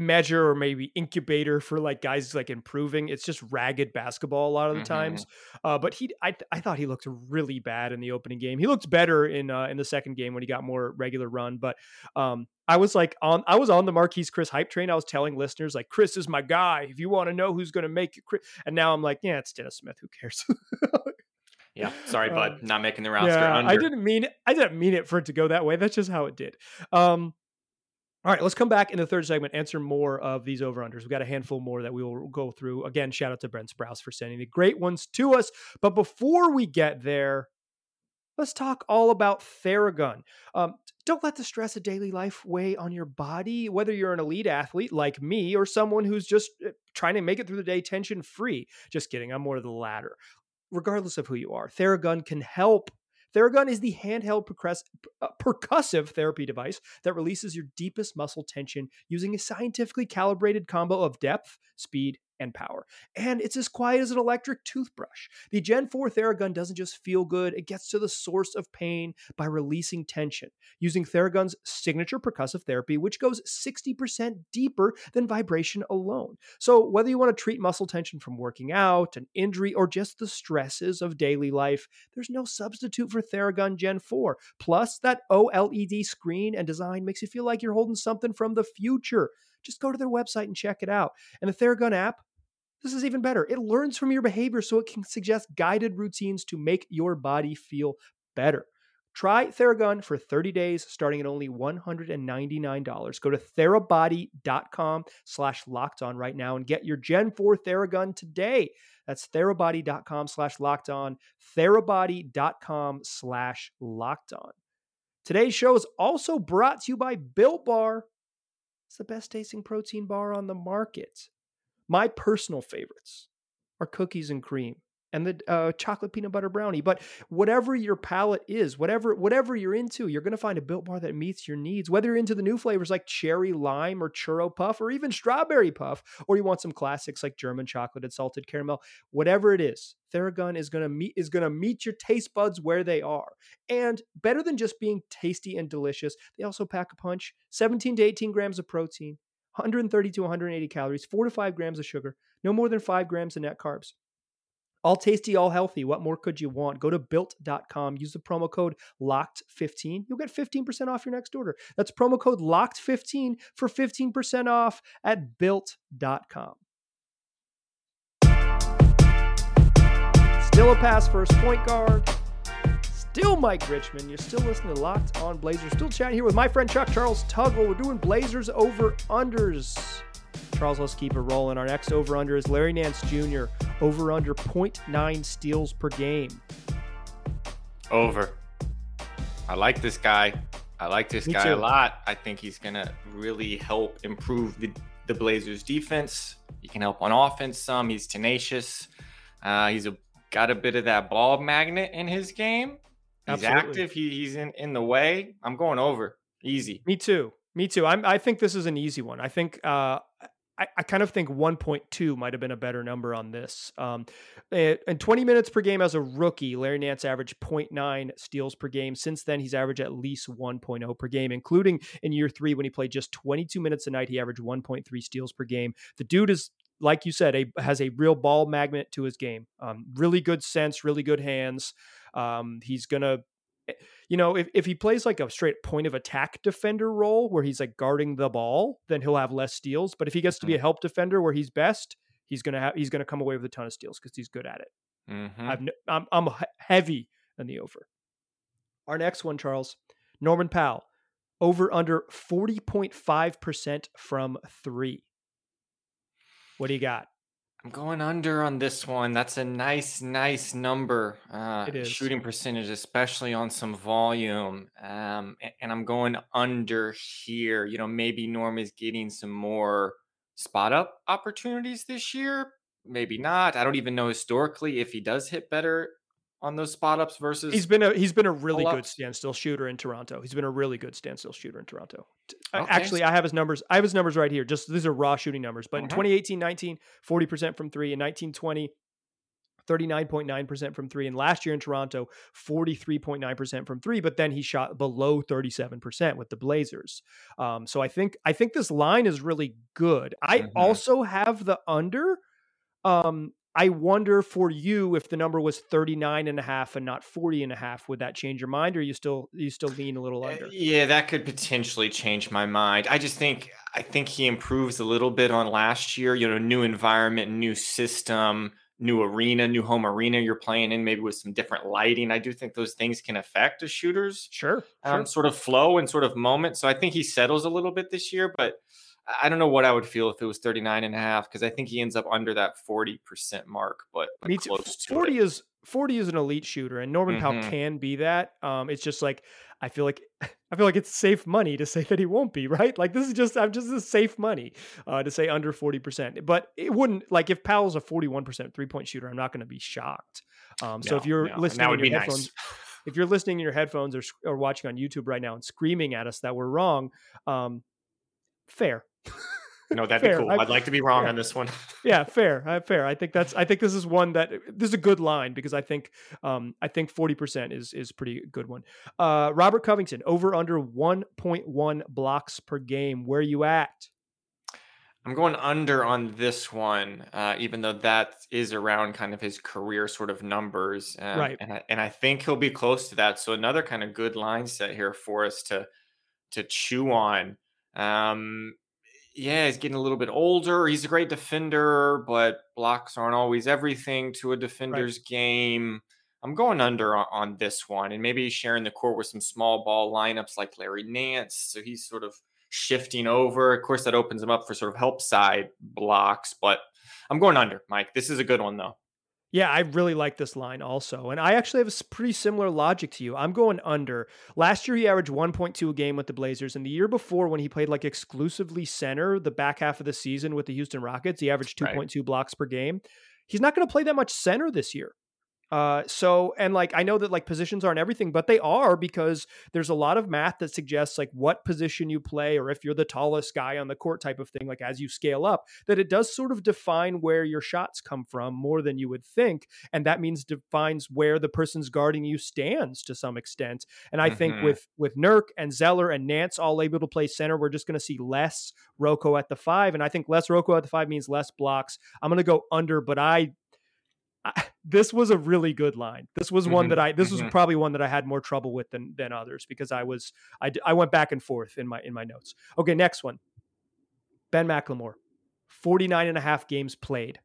[0.00, 3.08] measure or maybe incubator for like guys like improving.
[3.08, 4.92] It's just ragged basketball a lot of the mm-hmm.
[4.92, 5.26] times.
[5.62, 8.58] Uh, but he, I, I thought he looked really bad in the opening game.
[8.58, 11.58] He looked better in uh, in the second game when he got more regular run.
[11.58, 11.76] But
[12.16, 14.90] um, I was like on, I was on the Marquese Chriss hype train.
[14.90, 16.86] I was telling listeners like Chriss is my guy.
[16.88, 18.40] If you want to know who's going to make it, Chriss.
[18.66, 19.96] and now I'm like, yeah, it's Dennis Smith.
[20.00, 20.44] Who cares?
[21.74, 23.30] Yeah, sorry, bud, um, not making the roster.
[23.30, 23.62] Yeah.
[23.64, 25.76] I didn't mean I didn't mean it for it to go that way.
[25.76, 26.56] That's just how it did.
[26.92, 27.32] Um,
[28.22, 31.00] all right, let's come back in the third segment, answer more of these over unders.
[31.00, 32.84] We've got a handful more that we will go through.
[32.84, 35.50] Again, shout out to Brent Sprouse for sending the great ones to us.
[35.80, 37.48] But before we get there,
[38.36, 40.20] let's talk all about Theragun.
[40.54, 40.74] Um,
[41.06, 44.46] don't let the stress of daily life weigh on your body, whether you're an elite
[44.46, 47.80] athlete like me or someone who's just uh, trying to make it through the day
[47.80, 48.68] tension free.
[48.92, 50.16] Just kidding, I'm more of the latter.
[50.70, 52.90] Regardless of who you are, Theragun can help
[53.34, 54.46] Theragun is the handheld
[55.22, 61.02] uh, percussive therapy device that releases your deepest muscle tension using a scientifically calibrated combo
[61.02, 62.86] of depth, speed, and power.
[63.14, 65.28] And it's as quiet as an electric toothbrush.
[65.50, 69.14] The Gen 4 Theragun doesn't just feel good, it gets to the source of pain
[69.36, 70.50] by releasing tension
[70.80, 76.36] using Theragun's signature percussive therapy, which goes 60% deeper than vibration alone.
[76.58, 80.18] So, whether you want to treat muscle tension from working out, an injury, or just
[80.18, 84.38] the stresses of daily life, there's no substitute for Theragun Gen 4.
[84.58, 88.64] Plus, that OLED screen and design makes you feel like you're holding something from the
[88.64, 89.30] future.
[89.62, 91.12] Just go to their website and check it out.
[91.40, 92.16] And the Theragun app,
[92.82, 93.46] this is even better.
[93.48, 97.54] It learns from your behavior so it can suggest guided routines to make your body
[97.54, 97.94] feel
[98.34, 98.66] better.
[99.12, 103.20] Try Theragun for 30 days starting at only $199.
[103.20, 108.70] Go to therabody.com slash locked on right now and get your Gen 4 Theragun today.
[109.06, 111.16] That's therabody.com slash locked on,
[111.56, 114.52] therabody.com slash locked on.
[115.24, 118.04] Today's show is also brought to you by Built Bar.
[118.86, 121.28] It's the best tasting protein bar on the market.
[121.90, 123.26] My personal favorites
[123.80, 124.76] are cookies and cream
[125.12, 126.82] and the uh, chocolate peanut butter brownie.
[126.82, 131.00] But whatever your palate is, whatever whatever you're into, you're to find a built bar
[131.00, 131.90] that meets your needs.
[131.90, 135.72] Whether you're into the new flavors like cherry lime or churro puff or even strawberry
[135.72, 139.96] puff, or you want some classics like German chocolate and salted caramel, whatever it is,
[140.14, 143.32] Theragun is to meet is to meet your taste buds where they are.
[143.68, 147.34] And better than just being tasty and delicious, they also pack a punch.
[147.50, 149.18] 17 to 18 grams of protein.
[149.56, 153.36] 130 to 180 calories, 4 to 5 grams of sugar, no more than 5 grams
[153.36, 153.92] of net carbs.
[154.82, 155.84] All tasty, all healthy.
[155.84, 156.80] What more could you want?
[156.80, 157.98] Go to built.com.
[157.98, 160.06] Use the promo code LOCKED15.
[160.08, 161.54] You'll get 15% off your next order.
[161.76, 166.54] That's promo code LOCKED15 for 15% off at built.com.
[170.46, 172.08] Still a pass first point guard.
[173.12, 174.08] Still Mike Richman.
[174.08, 175.72] You're still listening to Locked on Blazers.
[175.72, 177.68] Still chatting here with my friend Chuck Charles Tuggle.
[177.68, 180.02] We're doing Blazers over unders.
[180.56, 181.58] Charles, let's keep it rolling.
[181.58, 183.46] Our next over under is Larry Nance Jr.
[183.80, 186.28] Over under 0.9 steals per game.
[187.90, 188.30] Over.
[189.48, 190.32] I like this guy.
[190.78, 191.54] I like this Me guy too.
[191.54, 192.02] a lot.
[192.06, 194.70] I think he's going to really help improve the,
[195.08, 196.36] the Blazers defense.
[196.60, 197.88] He can help on offense some.
[197.88, 198.86] He's tenacious.
[199.42, 199.96] Uh, he's a,
[200.30, 202.76] got a bit of that ball magnet in his game.
[203.26, 203.70] He's Absolutely.
[203.70, 203.92] active.
[203.92, 205.34] He, he's in, in the way.
[205.42, 206.18] I'm going over.
[206.42, 206.82] Easy.
[206.86, 207.32] Me too.
[207.54, 207.86] Me too.
[207.86, 209.20] I'm, I think this is an easy one.
[209.20, 209.98] I think uh,
[210.60, 213.72] I, I kind of think 1.2 might have been a better number on this.
[213.78, 214.04] Um,
[214.52, 218.94] and 20 minutes per game as a rookie, Larry Nance averaged 0.9 steals per game.
[218.94, 222.70] Since then, he's averaged at least 1.0 per game, including in year three when he
[222.70, 224.10] played just 22 minutes a night.
[224.10, 225.72] He averaged 1.3 steals per game.
[225.96, 229.46] The dude is like you said, a, has a real ball magnet to his game.
[229.60, 231.74] Um, really good sense, really good hands.
[232.14, 233.18] Um, he's gonna
[233.70, 237.28] Eh, you know, if, if he plays like a straight point of attack defender role
[237.28, 239.94] where he's like guarding the ball, then he'll have less steals.
[239.98, 240.62] But if he gets to be a mm-hmm.
[240.62, 243.66] help defender where he's best, he's gonna have he's gonna come away with a ton
[243.66, 244.68] of steals because he's good at it.
[245.10, 245.48] Mm-hmm.
[245.48, 247.86] I've, I'm I'm heavy in the over.
[248.88, 249.76] Our next one, Charles
[250.20, 250.82] Norman Powell,
[251.40, 255.04] over under forty point five percent from three.
[256.60, 257.06] What do you got?
[257.64, 259.14] I'm going under on this one.
[259.14, 261.16] That's a nice, nice number.
[261.32, 261.88] Uh, it is.
[261.88, 264.68] Shooting percentage, especially on some volume.
[264.78, 266.94] Um, and I'm going under
[267.24, 267.64] here.
[267.64, 269.94] You know, maybe Norm is getting some more
[270.34, 272.52] spot up opportunities this year.
[272.84, 273.56] Maybe not.
[273.56, 275.88] I don't even know historically if he does hit better
[276.42, 279.68] on those spot ups versus he's been a he's been a really good standstill shooter
[279.68, 280.20] in Toronto.
[280.20, 282.06] He's been a really good standstill shooter in Toronto.
[282.54, 282.66] Okay.
[282.68, 283.62] Actually, I have his numbers.
[283.68, 284.44] I have his numbers right here.
[284.44, 285.66] Just these are raw shooting numbers.
[285.70, 285.96] But in mm-hmm.
[285.96, 288.70] 2018, 19, 40% from 3 in 1920
[289.68, 294.76] 39.9% from 3 and last year in Toronto 43.9% from 3 but then he shot
[294.76, 297.02] below 37% with the Blazers.
[297.38, 300.14] Um, so I think I think this line is really good.
[300.20, 300.56] I mm-hmm.
[300.56, 302.18] also have the under
[302.84, 307.02] um, I wonder for you if the number was 39 and a half and not
[307.02, 309.96] 40 and a half, would that change your mind or you still you still lean
[309.96, 310.46] a little under?
[310.52, 312.86] Yeah, that could potentially change my mind.
[312.88, 316.38] I just think I think he improves a little bit on last year, you know,
[316.38, 321.32] new environment, new system, new arena, new home arena you're playing in, maybe with some
[321.32, 322.10] different lighting.
[322.10, 325.06] I do think those things can affect a shooter's sure, um, sure.
[325.06, 326.56] sort of flow and sort of moment.
[326.56, 328.54] So I think he settles a little bit this year, but
[329.22, 331.42] I don't know what I would feel if it was 39 and a half because
[331.42, 334.56] I think he ends up under that 40% mark, but, Me too.
[334.88, 337.24] 40 is 40 is an elite shooter and Norman mm-hmm.
[337.24, 338.32] Powell can be that.
[338.42, 339.22] Um, it's just like
[339.60, 342.46] I feel like I feel like it's safe money to say that he won't be,
[342.48, 342.76] right?
[342.76, 344.52] Like this is just I'm just a safe money
[344.86, 346.24] uh, to say under 40%.
[346.24, 349.58] But it wouldn't like if Powell's a 41% three-point shooter, I'm not going to be
[349.58, 350.22] shocked.
[350.62, 351.38] Um, so no, if you're no.
[351.38, 352.56] listening in your headphones, nice.
[352.86, 355.94] if you're listening in your headphones or, or watching on YouTube right now and screaming
[355.94, 356.90] at us that we're wrong,
[357.26, 357.62] um,
[358.48, 358.84] fair
[359.72, 360.18] no, that'd fair.
[360.18, 360.30] be cool.
[360.30, 361.10] I, would like to be wrong yeah.
[361.10, 361.48] on this one.
[361.84, 362.86] yeah, fair, uh, fair.
[362.86, 363.34] I think that's.
[363.34, 365.90] I think this is one that this is a good line because I think,
[366.22, 368.64] um, I think forty percent is is pretty good one.
[368.98, 373.06] Uh, Robert Covington over under one point one blocks per game.
[373.06, 373.88] Where you at?
[375.06, 379.38] I'm going under on this one, uh, even though that is around kind of his
[379.38, 381.38] career sort of numbers, um, right?
[381.40, 383.18] And I, and I think he'll be close to that.
[383.18, 385.66] So another kind of good line set here for us to
[386.32, 387.36] to chew on.
[387.74, 388.54] Um,
[389.14, 390.66] yeah, he's getting a little bit older.
[390.66, 395.06] He's a great defender, but blocks aren't always everything to a defender's right.
[395.06, 395.80] game.
[396.22, 399.64] I'm going under on, on this one and maybe sharing the court with some small
[399.64, 401.34] ball lineups like Larry Nance.
[401.36, 402.14] So he's sort of
[402.50, 403.54] shifting over.
[403.54, 406.60] Of course, that opens him up for sort of help side blocks, but
[407.08, 407.94] I'm going under, Mike.
[407.94, 408.76] This is a good one, though.
[409.32, 411.10] Yeah, I really like this line also.
[411.10, 413.14] And I actually have a pretty similar logic to you.
[413.14, 414.08] I'm going under.
[414.34, 416.56] Last year, he averaged 1.2 a game with the Blazers.
[416.56, 419.92] And the year before, when he played like exclusively center the back half of the
[419.92, 422.04] season with the Houston Rockets, he averaged 2.2 right.
[422.04, 422.80] blocks per game.
[423.28, 424.94] He's not going to play that much center this year.
[425.50, 429.26] Uh, so and like I know that like positions aren't everything, but they are because
[429.52, 432.74] there's a lot of math that suggests like what position you play or if you're
[432.74, 434.46] the tallest guy on the court type of thing.
[434.46, 438.04] Like as you scale up, that it does sort of define where your shots come
[438.04, 442.18] from more than you would think, and that means defines where the person's guarding you
[442.18, 443.66] stands to some extent.
[443.92, 444.18] And I mm-hmm.
[444.18, 447.66] think with with Nurk and Zeller and Nance all able to play center, we're just
[447.66, 450.68] going to see less Rocco at the five, and I think less Rocco at the
[450.68, 451.78] five means less blocks.
[452.00, 453.32] I'm going to go under, but I
[454.24, 456.08] I, this was a really good line.
[456.14, 457.24] This was one mm-hmm, that I this mm-hmm.
[457.24, 460.12] was probably one that I had more trouble with than than others because I was
[460.40, 462.34] I I went back and forth in my in my notes.
[462.58, 463.18] Okay, next one.
[464.30, 464.94] Ben McLemore.
[465.48, 467.18] 49 and a half games played.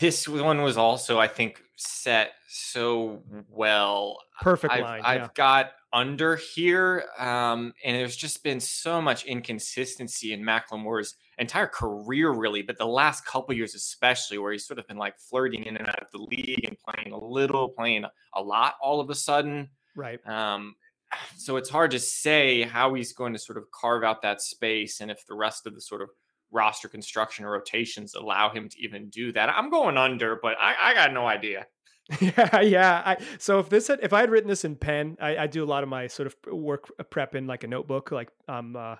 [0.00, 4.18] This one was also I think set so well.
[4.40, 5.02] Perfect I've, line.
[5.04, 5.28] I've yeah.
[5.34, 7.04] got under here.
[7.18, 12.86] Um, and there's just been so much inconsistency in McLemore's entire career, really, but the
[12.86, 16.10] last couple years, especially, where he's sort of been like flirting in and out of
[16.12, 19.68] the league and playing a little, playing a lot all of a sudden.
[19.96, 20.20] Right.
[20.26, 20.74] Um,
[21.36, 25.00] so it's hard to say how he's going to sort of carve out that space
[25.00, 26.10] and if the rest of the sort of
[26.50, 29.48] roster construction or rotations allow him to even do that.
[29.48, 31.66] I'm going under, but I, I got no idea.
[32.20, 33.02] Yeah, yeah.
[33.04, 35.62] I, so if this had, if I had written this in pen, I, I, do
[35.62, 38.76] a lot of my sort of work uh, prep in like a notebook, like um,
[38.76, 38.96] uh,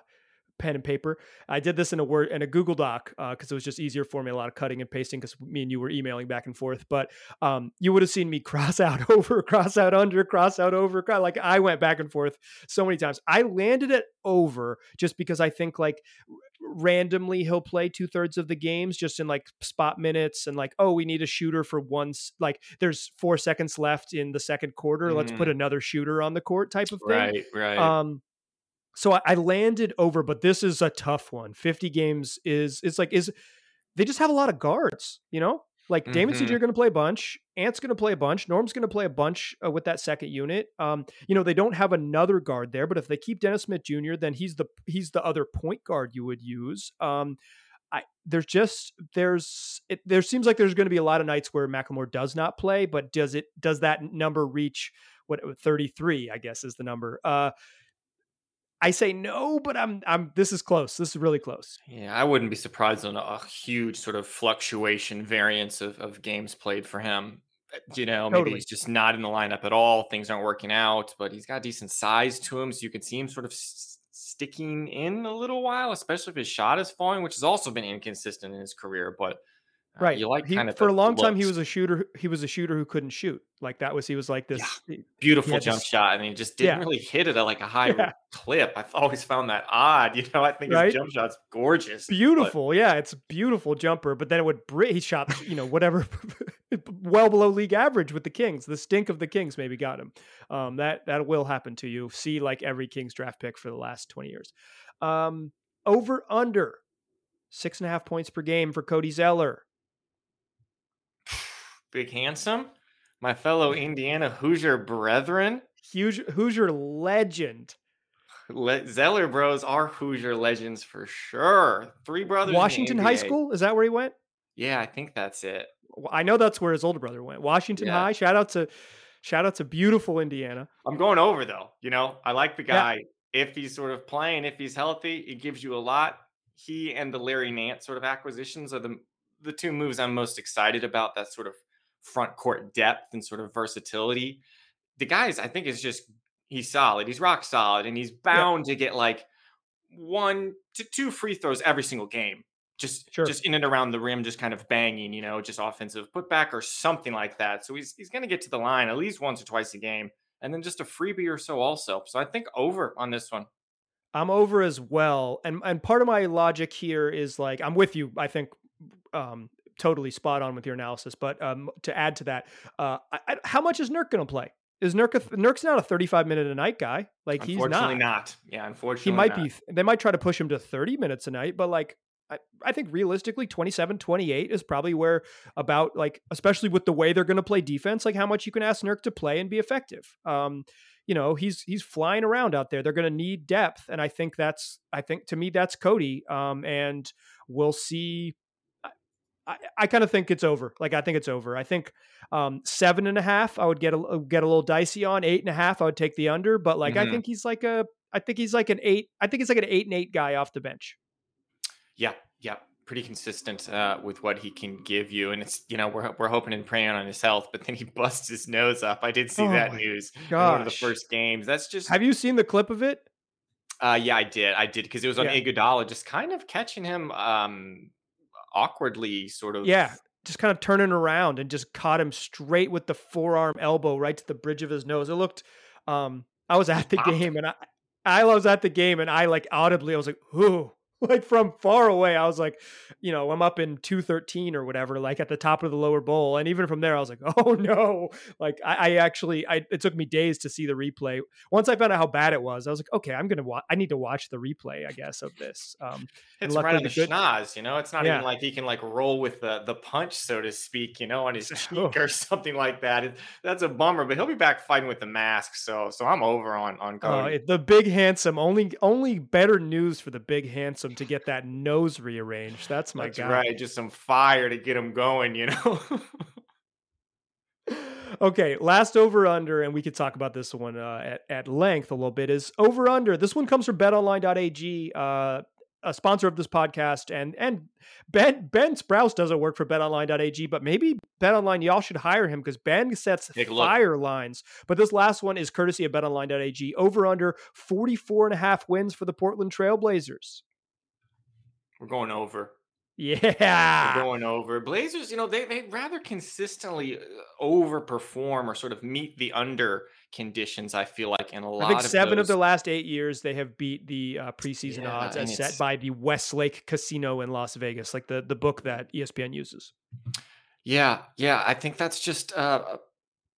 [0.59, 1.17] pen and paper.
[1.47, 3.79] I did this in a word in a Google Doc because uh, it was just
[3.79, 4.29] easier for me.
[4.29, 6.85] A lot of cutting and pasting because me and you were emailing back and forth.
[6.89, 10.73] But um, you would have seen me cross out over, cross out under, cross out
[10.73, 11.03] over.
[11.07, 13.19] Like I went back and forth so many times.
[13.27, 16.01] I landed it over just because I think like
[16.61, 20.73] randomly he'll play two thirds of the games just in like spot minutes and like
[20.77, 24.75] oh we need a shooter for once like there's four seconds left in the second
[24.75, 25.15] quarter mm.
[25.15, 25.51] let's put mm.
[25.51, 28.21] another shooter on the court type of thing right right um
[28.99, 32.99] so I, I landed over but this is a tough one 50 games is it's
[32.99, 33.31] like is
[33.95, 36.13] they just have a lot of guards you know like mm-hmm.
[36.13, 37.39] Damon CJ are going to play a bunch.
[37.57, 38.47] Ant's going to play a bunch.
[38.47, 40.67] Norm's going to play a bunch uh, with that second unit.
[40.77, 43.83] Um, you know they don't have another guard there, but if they keep Dennis Smith
[43.83, 46.91] Jr., then he's the he's the other point guard you would use.
[47.01, 47.37] Um,
[47.91, 51.27] I there's just there's it there seems like there's going to be a lot of
[51.27, 54.91] nights where McLemore does not play, but does it does that number reach
[55.25, 56.29] what 33?
[56.29, 57.19] I guess is the number.
[57.23, 57.51] Uh,
[58.81, 60.97] I say no, but I'm I'm this is close.
[60.97, 61.77] This is really close.
[61.87, 66.55] Yeah, I wouldn't be surprised on a huge sort of fluctuation variance of, of games
[66.55, 67.41] played for him.
[67.73, 68.55] Uh, you know, maybe totally.
[68.55, 70.03] he's just not in the lineup at all.
[70.03, 73.19] Things aren't working out, but he's got decent size to him, so you can see
[73.19, 73.53] him sort of
[74.11, 77.83] sticking in a little while, especially if his shot is falling, which has also been
[77.83, 79.13] inconsistent in his career.
[79.17, 79.39] But
[80.01, 80.17] uh, right.
[80.17, 81.21] You like he, kind of for a long looks.
[81.21, 82.07] time he was a shooter.
[82.17, 83.41] He was a shooter who couldn't shoot.
[83.61, 84.97] Like that was he was like this yeah.
[85.19, 86.83] beautiful jump this, shot, and he just didn't yeah.
[86.85, 88.11] really hit it at like a high yeah.
[88.31, 88.73] clip.
[88.75, 90.15] I've always found that odd.
[90.19, 90.85] You know, I think right?
[90.85, 92.07] his jump shot's gorgeous.
[92.07, 92.77] Beautiful, but...
[92.77, 94.15] yeah, it's a beautiful jumper.
[94.15, 94.61] But then it would.
[94.89, 96.07] He shot, you know, whatever,
[97.03, 98.65] well below league average with the Kings.
[98.65, 100.11] The stink of the Kings maybe got him.
[100.49, 102.09] Um, that that will happen to you.
[102.11, 104.53] See, like every Kings draft pick for the last twenty years.
[105.01, 105.51] Um,
[105.85, 106.75] over under
[107.49, 109.63] six and a half points per game for Cody Zeller.
[111.91, 112.67] Big Handsome,
[113.21, 115.61] my fellow Indiana Hoosier brethren.
[115.91, 117.75] Huge Hoosier legend.
[118.49, 121.93] Le- Zeller Bros are Hoosier legends for sure.
[122.05, 122.55] Three brothers.
[122.55, 124.13] Washington High School is that where he went?
[124.55, 125.67] Yeah, I think that's it.
[126.11, 127.41] I know that's where his older brother went.
[127.41, 127.99] Washington yeah.
[127.99, 128.11] High.
[128.11, 128.67] Shout out to
[129.21, 130.67] shout out to beautiful Indiana.
[130.85, 131.71] I'm going over though.
[131.81, 132.95] You know, I like the guy.
[133.33, 133.41] Yeah.
[133.41, 136.17] If he's sort of playing, if he's healthy, it gives you a lot.
[136.55, 138.97] He and the Larry Nance sort of acquisitions are the
[139.41, 141.15] the two moves I'm most excited about.
[141.15, 141.53] That sort of
[142.01, 144.41] front court depth and sort of versatility.
[144.97, 146.03] The guys, I think, is just
[146.49, 147.07] he's solid.
[147.07, 148.73] He's rock solid, and he's bound yeah.
[148.73, 149.25] to get like
[149.97, 152.43] one to two free throws every single game.
[152.77, 153.25] Just sure.
[153.25, 156.53] just in and around the rim, just kind of banging, you know, just offensive putback
[156.53, 157.65] or something like that.
[157.65, 160.09] So he's he's gonna get to the line at least once or twice a game.
[160.41, 162.03] And then just a freebie or so also.
[162.05, 163.45] So I think over on this one.
[164.13, 165.41] I'm over as well.
[165.43, 168.11] And and part of my logic here is like I'm with you.
[168.17, 168.49] I think
[169.13, 171.15] um, totally spot on with your analysis.
[171.15, 174.29] But um, to add to that, uh, I, I, how much is Nurk going to
[174.29, 174.51] play?
[174.81, 177.07] Is Nurk a, Nurk's not a 35 minute a night guy?
[177.25, 177.97] Like he's not.
[177.97, 178.35] not.
[178.47, 179.43] Yeah, unfortunately, he might not.
[179.43, 179.51] be.
[179.71, 181.97] They might try to push him to 30 minutes a night, but like
[182.29, 185.23] I, I think realistically 27 28 is probably where
[185.57, 188.51] about like especially with the way they're going to play defense like how much you
[188.51, 190.63] can ask Nurk to play and be effective um
[191.07, 194.07] you know he's he's flying around out there they're going to need depth and I
[194.07, 197.11] think that's I think to me that's Cody um and
[197.47, 198.35] we'll see
[199.49, 200.73] I, I kind of think it's over.
[200.79, 201.57] Like I think it's over.
[201.57, 201.91] I think
[202.31, 205.23] um, seven and a half I would get a get a little dicey on.
[205.23, 206.59] Eight and a half I would take the under.
[206.59, 207.07] But like mm-hmm.
[207.07, 209.09] I think he's like a I think he's like an eight.
[209.19, 210.97] I think he's like an eight and eight guy off the bench.
[211.97, 215.87] Yeah, yeah, pretty consistent uh, with what he can give you, and it's you know
[215.87, 218.99] we're we're hoping and praying on his health, but then he busts his nose up.
[219.01, 221.47] I did see oh that news in one of the first games.
[221.47, 221.89] That's just.
[221.89, 222.99] Have you seen the clip of it?
[223.81, 224.53] Uh, yeah, I did.
[224.53, 225.39] I did because it was on yeah.
[225.39, 227.91] Iguodala, just kind of catching him um,
[228.53, 229.65] awkwardly, sort of.
[229.65, 229.93] Yeah,
[230.25, 234.15] just kind of turning around and just caught him straight with the forearm elbow right
[234.15, 235.09] to the bridge of his nose.
[235.09, 235.43] It looked.
[235.87, 237.53] Um, I was at the game and I,
[238.05, 240.71] I was at the game and I like audibly I was like, "Ooh,
[241.09, 242.59] like from far away, I was like,
[242.99, 246.01] you know, I'm up in 213 or whatever, like at the top of the lower
[246.01, 246.37] bowl.
[246.37, 248.09] And even from there, I was like, oh no.
[248.39, 251.21] Like I, I actually, I, it took me days to see the replay.
[251.51, 253.43] Once I found out how bad it was, I was like, okay, I'm going to
[253.43, 255.75] watch, I need to watch the replay, I guess, of this.
[255.79, 256.07] Um,
[256.41, 258.15] it's right on the good- schnoz, you know, it's not yeah.
[258.15, 261.27] even like he can like roll with the, the punch, so to speak, you know,
[261.27, 263.05] on his cheek or something like that.
[263.05, 265.55] It, that's a bummer, but he'll be back fighting with the mask.
[265.55, 267.35] So, so I'm over on, on Cody.
[267.35, 271.45] Uh, the big handsome, only, only better news for the big handsome to get that
[271.45, 272.67] nose rearranged.
[272.69, 273.29] That's my That's guy.
[273.29, 273.57] right.
[273.57, 275.79] Just some fire to get him going, you know?
[278.21, 281.91] okay, last over under, and we could talk about this one uh, at, at length
[281.91, 283.17] a little bit, is over under.
[283.17, 284.91] This one comes from betonline.ag.
[284.93, 285.41] Uh,
[285.83, 287.67] a sponsor of this podcast, and and
[288.09, 292.57] Ben Ben Sprouse doesn't work for BetOnline.ag, but maybe BetOnline y'all should hire him because
[292.57, 294.43] Ben sets fire lines.
[294.67, 296.75] But this last one is courtesy of BetOnline.ag.
[296.75, 300.41] Over under 44 and a half wins for the Portland Trailblazers.
[301.79, 302.51] We're going over.
[302.97, 303.95] Yeah.
[303.95, 304.59] We're going over.
[304.59, 307.01] Blazers, you know, they they rather consistently uh,
[307.41, 311.69] overperform or sort of meet the under conditions, I feel like, in a lot I
[311.69, 314.91] think seven of, of the last eight years they have beat the uh, preseason yeah,
[314.91, 318.91] odds as set by the Westgate Casino in Las Vegas, like the, the book that
[318.91, 319.71] ESPN uses.
[320.65, 321.41] Yeah, yeah.
[321.45, 322.77] I think that's just uh,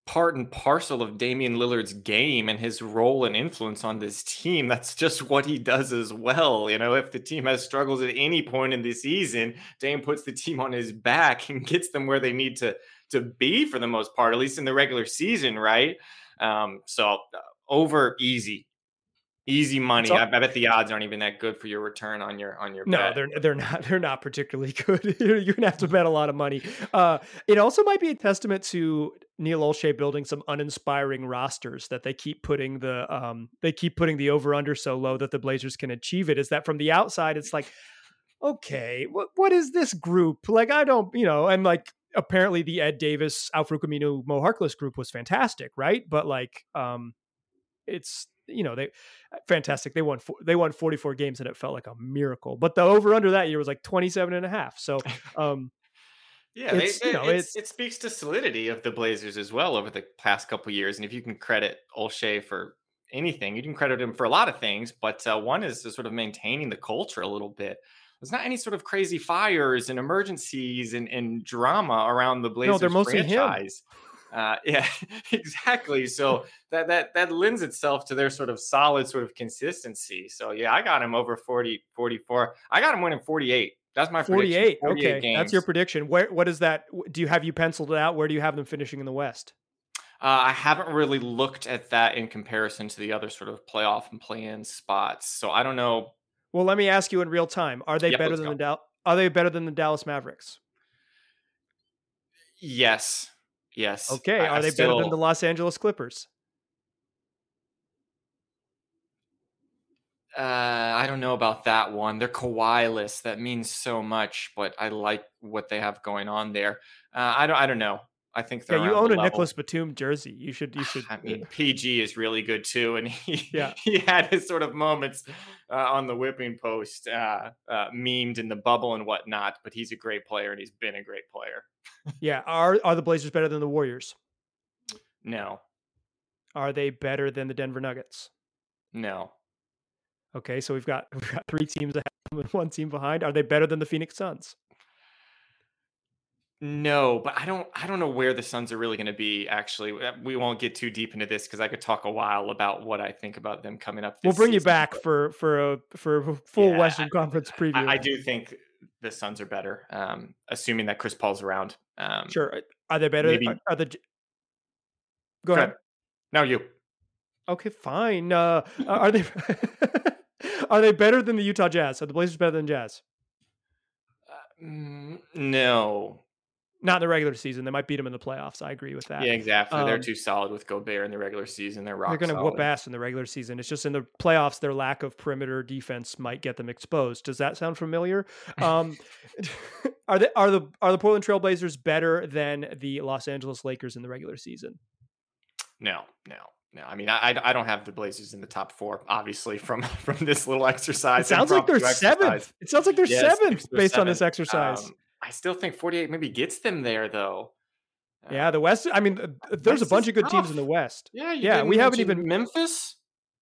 [0.05, 4.67] part and parcel of Damian Lillard's game and his role and influence on this team.
[4.67, 6.69] That's just what he does as well.
[6.69, 10.23] You know, if the team has struggles at any point in the season, Dame puts
[10.23, 12.75] the team on his back and gets them where they need to
[13.11, 15.97] to be for the most part, at least in the regular season, right?
[16.39, 17.17] Um, so uh,
[17.67, 18.65] over easy
[19.47, 20.11] Easy money.
[20.11, 22.59] All, I, I, bet the odds aren't even that good for your return on your
[22.59, 22.85] on your.
[22.85, 22.91] Bet.
[22.91, 23.15] No, bet.
[23.15, 23.83] they're they're not.
[23.89, 25.15] They're not particularly good.
[25.19, 26.61] You're gonna have to bet a lot of money.
[26.93, 32.03] Uh, it also might be a testament to Neil Olshey building some uninspiring rosters that
[32.03, 35.39] they keep putting the um they keep putting the over under so low that the
[35.39, 36.37] Blazers can achieve it.
[36.37, 37.35] Is that from the outside?
[37.35, 37.65] It's like,
[38.43, 40.69] okay, what what is this group like?
[40.69, 44.97] I don't, you know, and like apparently the Ed Davis, Al-Farouq Aminu, Mo Harkless group
[44.97, 46.03] was fantastic, right?
[46.07, 47.13] But like, um,
[47.87, 48.89] it's you know they
[49.47, 49.93] fantastic.
[49.93, 52.57] They won they won 44 games and it felt like a miracle.
[52.57, 54.79] But the over under that year was like 27 and a half.
[54.79, 54.99] So
[55.35, 55.71] um
[56.53, 60.03] yeah they, you know, it speaks to solidity of the blazers as well over the
[60.17, 60.97] past couple years.
[60.97, 62.75] And if you can credit Olshey for
[63.13, 66.07] anything you can credit him for a lot of things but uh, one is sort
[66.07, 67.77] of maintaining the culture a little bit.
[68.21, 72.75] There's not any sort of crazy fires and emergencies and, and drama around the Blazers
[72.75, 73.81] no, they're mostly franchise.
[73.81, 74.10] Him.
[74.31, 74.85] Uh, yeah,
[75.31, 76.07] exactly.
[76.07, 80.27] So that that that lends itself to their sort of solid sort of consistency.
[80.29, 82.55] So yeah, I got him over 40, 44.
[82.71, 83.73] I got him winning 48.
[83.93, 84.79] That's my 48.
[84.79, 85.37] 48 okay, games.
[85.37, 86.07] that's your prediction.
[86.07, 86.85] Where what is that?
[87.11, 88.15] Do you have you penciled it out?
[88.15, 89.53] Where do you have them finishing in the West?
[90.21, 94.11] Uh, I haven't really looked at that in comparison to the other sort of playoff
[94.11, 95.27] and play-in spots.
[95.27, 96.11] So I don't know.
[96.53, 98.51] Well, let me ask you in real time: Are they yep, better than go.
[98.51, 100.59] the Dal- Are they better than the Dallas Mavericks?
[102.61, 103.29] Yes.
[103.75, 104.11] Yes.
[104.11, 104.39] Okay.
[104.39, 104.89] Are I they still...
[104.89, 106.27] better than the Los Angeles Clippers?
[110.37, 112.17] Uh, I don't know about that one.
[112.17, 116.79] They're Kawhi That means so much, but I like what they have going on there.
[117.13, 117.57] Uh, I don't.
[117.57, 117.99] I don't know.
[118.33, 118.85] I think yeah.
[118.85, 119.23] You own a level.
[119.23, 120.31] Nicolas Batum jersey.
[120.31, 120.75] You should.
[120.75, 121.03] You should.
[121.09, 123.73] I mean, PG is really good too, and he yeah.
[123.83, 125.23] he had his sort of moments
[125.69, 129.57] uh, on the whipping post, uh, uh, memed in the bubble and whatnot.
[129.63, 131.63] But he's a great player, and he's been a great player.
[132.21, 132.41] yeah.
[132.45, 134.15] Are are the Blazers better than the Warriors?
[135.23, 135.59] No.
[136.55, 138.29] Are they better than the Denver Nuggets?
[138.93, 139.31] No.
[140.35, 143.23] Okay, so we've got we've got three teams ahead and one team behind.
[143.23, 144.55] Are they better than the Phoenix Suns?
[146.63, 149.47] No, but I don't I don't know where the Suns are really going to be
[149.49, 149.93] actually.
[149.93, 152.85] Uh, we won't get too deep into this cuz I could talk a while about
[152.85, 155.01] what I think about them coming up We'll bring season, you back but...
[155.01, 157.87] for for a for a full yeah, Western Conference preview.
[157.87, 158.53] I, I, do think
[159.01, 161.77] the Suns are better, um, assuming that Chris Paul's around.
[161.97, 162.61] Um, sure.
[162.91, 163.29] Are they better?
[163.29, 163.85] Maybe, are, are the?
[163.85, 163.97] Go,
[165.45, 165.73] go ahead.
[166.31, 166.61] Now you.
[167.49, 168.31] Okay, fine.
[168.31, 169.23] Uh, are they?
[170.69, 172.03] are they better than the Utah Jazz?
[172.03, 173.01] Are the Blazers better than Jazz?
[174.29, 176.20] Uh, mm, no,
[176.81, 177.65] not in the regular season.
[177.65, 178.61] They might beat them in the playoffs.
[178.61, 179.23] I agree with that.
[179.23, 179.79] Yeah, exactly.
[179.79, 181.83] Um, they're too solid with Gobert in the regular season.
[181.83, 182.09] They're rock.
[182.09, 183.59] They're going to whoop ass in the regular season.
[183.59, 187.25] It's just in the playoffs, their lack of perimeter defense might get them exposed.
[187.25, 188.25] Does that sound familiar?
[188.59, 188.97] Um,
[190.07, 194.01] are they are the are the Portland Trailblazers better than the Los Angeles Lakers in
[194.01, 194.79] the regular season?
[195.79, 196.35] No, no.
[196.73, 199.81] No, I mean I, I don't have the Blazers in the top four, obviously from
[199.99, 201.25] from this little exercise.
[201.25, 202.53] It sounds like they're seventh.
[202.61, 203.97] It sounds like they're yes, seventh based seventh.
[203.97, 204.85] on this exercise.
[204.85, 207.51] Um, I still think 48 maybe gets them there though.
[208.29, 208.87] Yeah, uh, the West.
[208.91, 209.15] I mean,
[209.49, 210.31] there's West a bunch of good tough.
[210.31, 211.09] teams in the West.
[211.13, 211.63] Yeah, yeah.
[211.63, 212.97] We haven't even Memphis,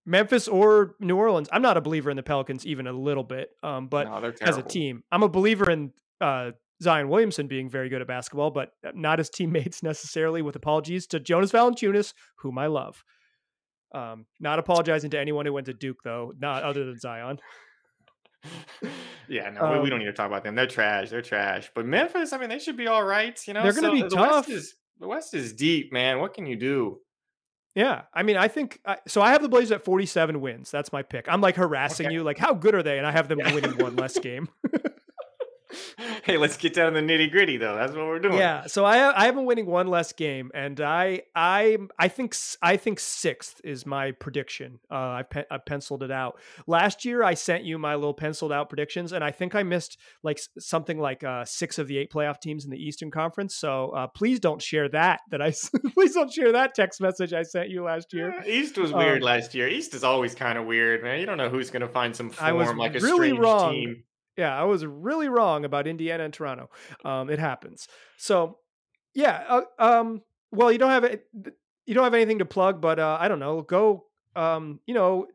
[0.06, 1.50] Memphis or New Orleans.
[1.52, 3.50] I'm not a believer in the Pelicans even a little bit.
[3.62, 6.52] Um, but no, as a team, I'm a believer in uh,
[6.82, 10.42] Zion Williamson being very good at basketball, but not as teammates necessarily.
[10.42, 13.04] With apologies to Jonas Valanciunas, whom I love.
[13.94, 17.40] Um, not apologizing to anyone who went to Duke though, not other than Zion.
[19.30, 20.56] yeah, no, um, we, we, don't um need to talk about them.
[20.56, 21.10] They're trash.
[21.10, 21.72] They're trash.
[21.74, 23.40] But Memphis, I mean, they should be all right.
[23.48, 24.48] You know, they're going to so be the tough.
[24.48, 26.20] West is, the West is deep, man.
[26.20, 27.00] What can you do?
[27.76, 29.22] Yeah, I mean, I think so.
[29.22, 30.72] I have the Blazers at 47 wins.
[30.72, 31.28] That's my pick.
[31.30, 32.16] I'm like harassing okay.
[32.16, 32.98] you, like, how good are they?
[32.98, 33.54] And I have them yeah.
[33.54, 34.50] winning one less game.
[36.24, 37.76] hey, let's get down to the nitty gritty though.
[37.76, 38.38] That's what we're doing.
[38.38, 38.66] Yeah.
[38.68, 42.78] So I I have been winning one less game, and I I I think I
[42.78, 44.80] think sixth is my prediction.
[44.92, 47.24] Uh, I pe- I penciled it out last year.
[47.24, 51.00] I sent you my little penciled out predictions, and I think I missed like something
[51.00, 53.56] like uh, six of the eight playoff teams in the Eastern Conference.
[53.56, 55.22] So uh, please don't share that.
[55.30, 55.54] That I
[55.94, 58.34] please don't share that text message I sent you last year.
[58.44, 59.68] Yeah, East was weird um, last year.
[59.68, 61.20] East is always kind of weird, man.
[61.20, 63.74] You don't know who's going to find some form I was like a really wrong.
[63.74, 64.04] team
[64.40, 66.70] yeah, I was really wrong about Indiana and Toronto.
[67.04, 67.90] Um, it happens.
[68.18, 68.60] So,
[69.14, 69.44] yeah.
[69.50, 71.28] Uh, um, well, you don't have it.
[71.86, 73.62] You don't have anything to plug, but uh, I don't know.
[73.62, 74.06] Go.
[74.38, 75.28] Um, you know,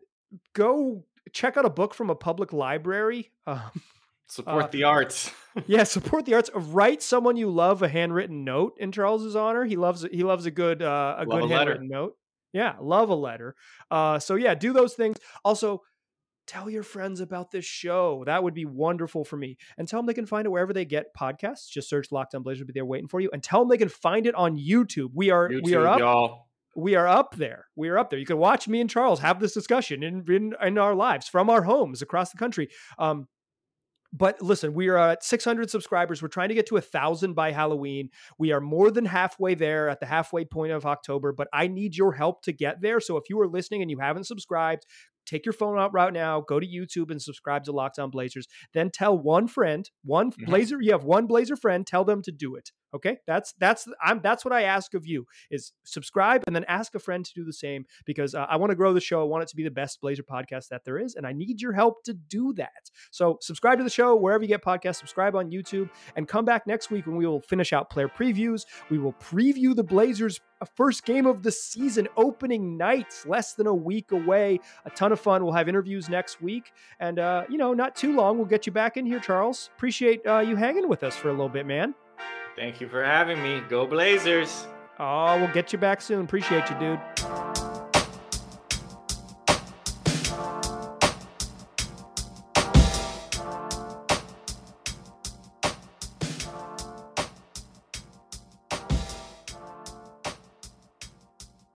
[0.55, 3.31] go check out a book from a public library.
[3.47, 3.83] Um,
[4.27, 5.31] support uh, the arts.
[5.67, 6.49] yeah, support the arts.
[6.55, 9.67] Write someone you love a handwritten note in Charles's honor.
[9.67, 12.17] He loves he loves a good uh, a love good a handwritten note.
[12.55, 13.55] Yeah, love a letter.
[13.91, 15.19] Uh, so yeah, do those things.
[15.45, 15.83] Also,
[16.47, 18.23] tell your friends about this show.
[18.27, 19.57] That would be wonderful for me.
[19.79, 21.69] And tell them they can find it wherever they get podcasts.
[21.69, 23.31] Just search Locked On Blazers, will be there waiting for you.
[23.33, 25.11] And tell them they can find it on YouTube.
[25.15, 25.99] We are YouTube, we are up.
[25.99, 26.49] Y'all.
[26.77, 27.67] We are up there.
[27.77, 28.19] We are up there.
[28.19, 31.49] You can watch me and Charles have this discussion in in, in our lives from
[31.49, 32.69] our homes across the country.
[32.99, 33.29] Um,
[34.17, 36.23] but listen, we are at 600 subscribers.
[36.23, 38.11] We're trying to get to a thousand by Halloween.
[38.39, 41.97] We are more than halfway there at the halfway point of October, but I need
[41.97, 43.01] your help to get there.
[43.01, 44.87] So if you are listening and you haven't subscribed,
[45.27, 48.47] take your phone out right now, go to YouTube and subscribe to Locked On Blazers.
[48.73, 50.45] Then tell one friend, one mm-hmm.
[50.45, 52.71] Blazer, you have one Blazer friend, tell them to do it.
[52.95, 56.95] Okay, that's that's I'm that's what I ask of you is subscribe and then ask
[56.95, 59.21] a friend to do the same because uh, I want to grow the show.
[59.21, 61.61] I want it to be the best Blazer podcast that there is, and I need
[61.61, 62.91] your help to do that.
[63.11, 64.97] So subscribe to the show wherever you get podcasts.
[64.97, 68.65] Subscribe on YouTube and come back next week when we will finish out player previews.
[68.91, 70.41] We will preview the Blazers'
[70.77, 74.61] first game of the season, opening nights, less than a week away.
[74.85, 75.43] A ton of fun.
[75.43, 78.37] We'll have interviews next week, and uh, you know, not too long.
[78.37, 79.71] We'll get you back in here, Charles.
[79.77, 81.95] Appreciate uh, you hanging with us for a little bit, man.
[82.57, 83.63] Thank you for having me.
[83.69, 84.67] Go Blazers.
[84.99, 86.21] Oh, we'll get you back soon.
[86.21, 87.01] Appreciate you, dude.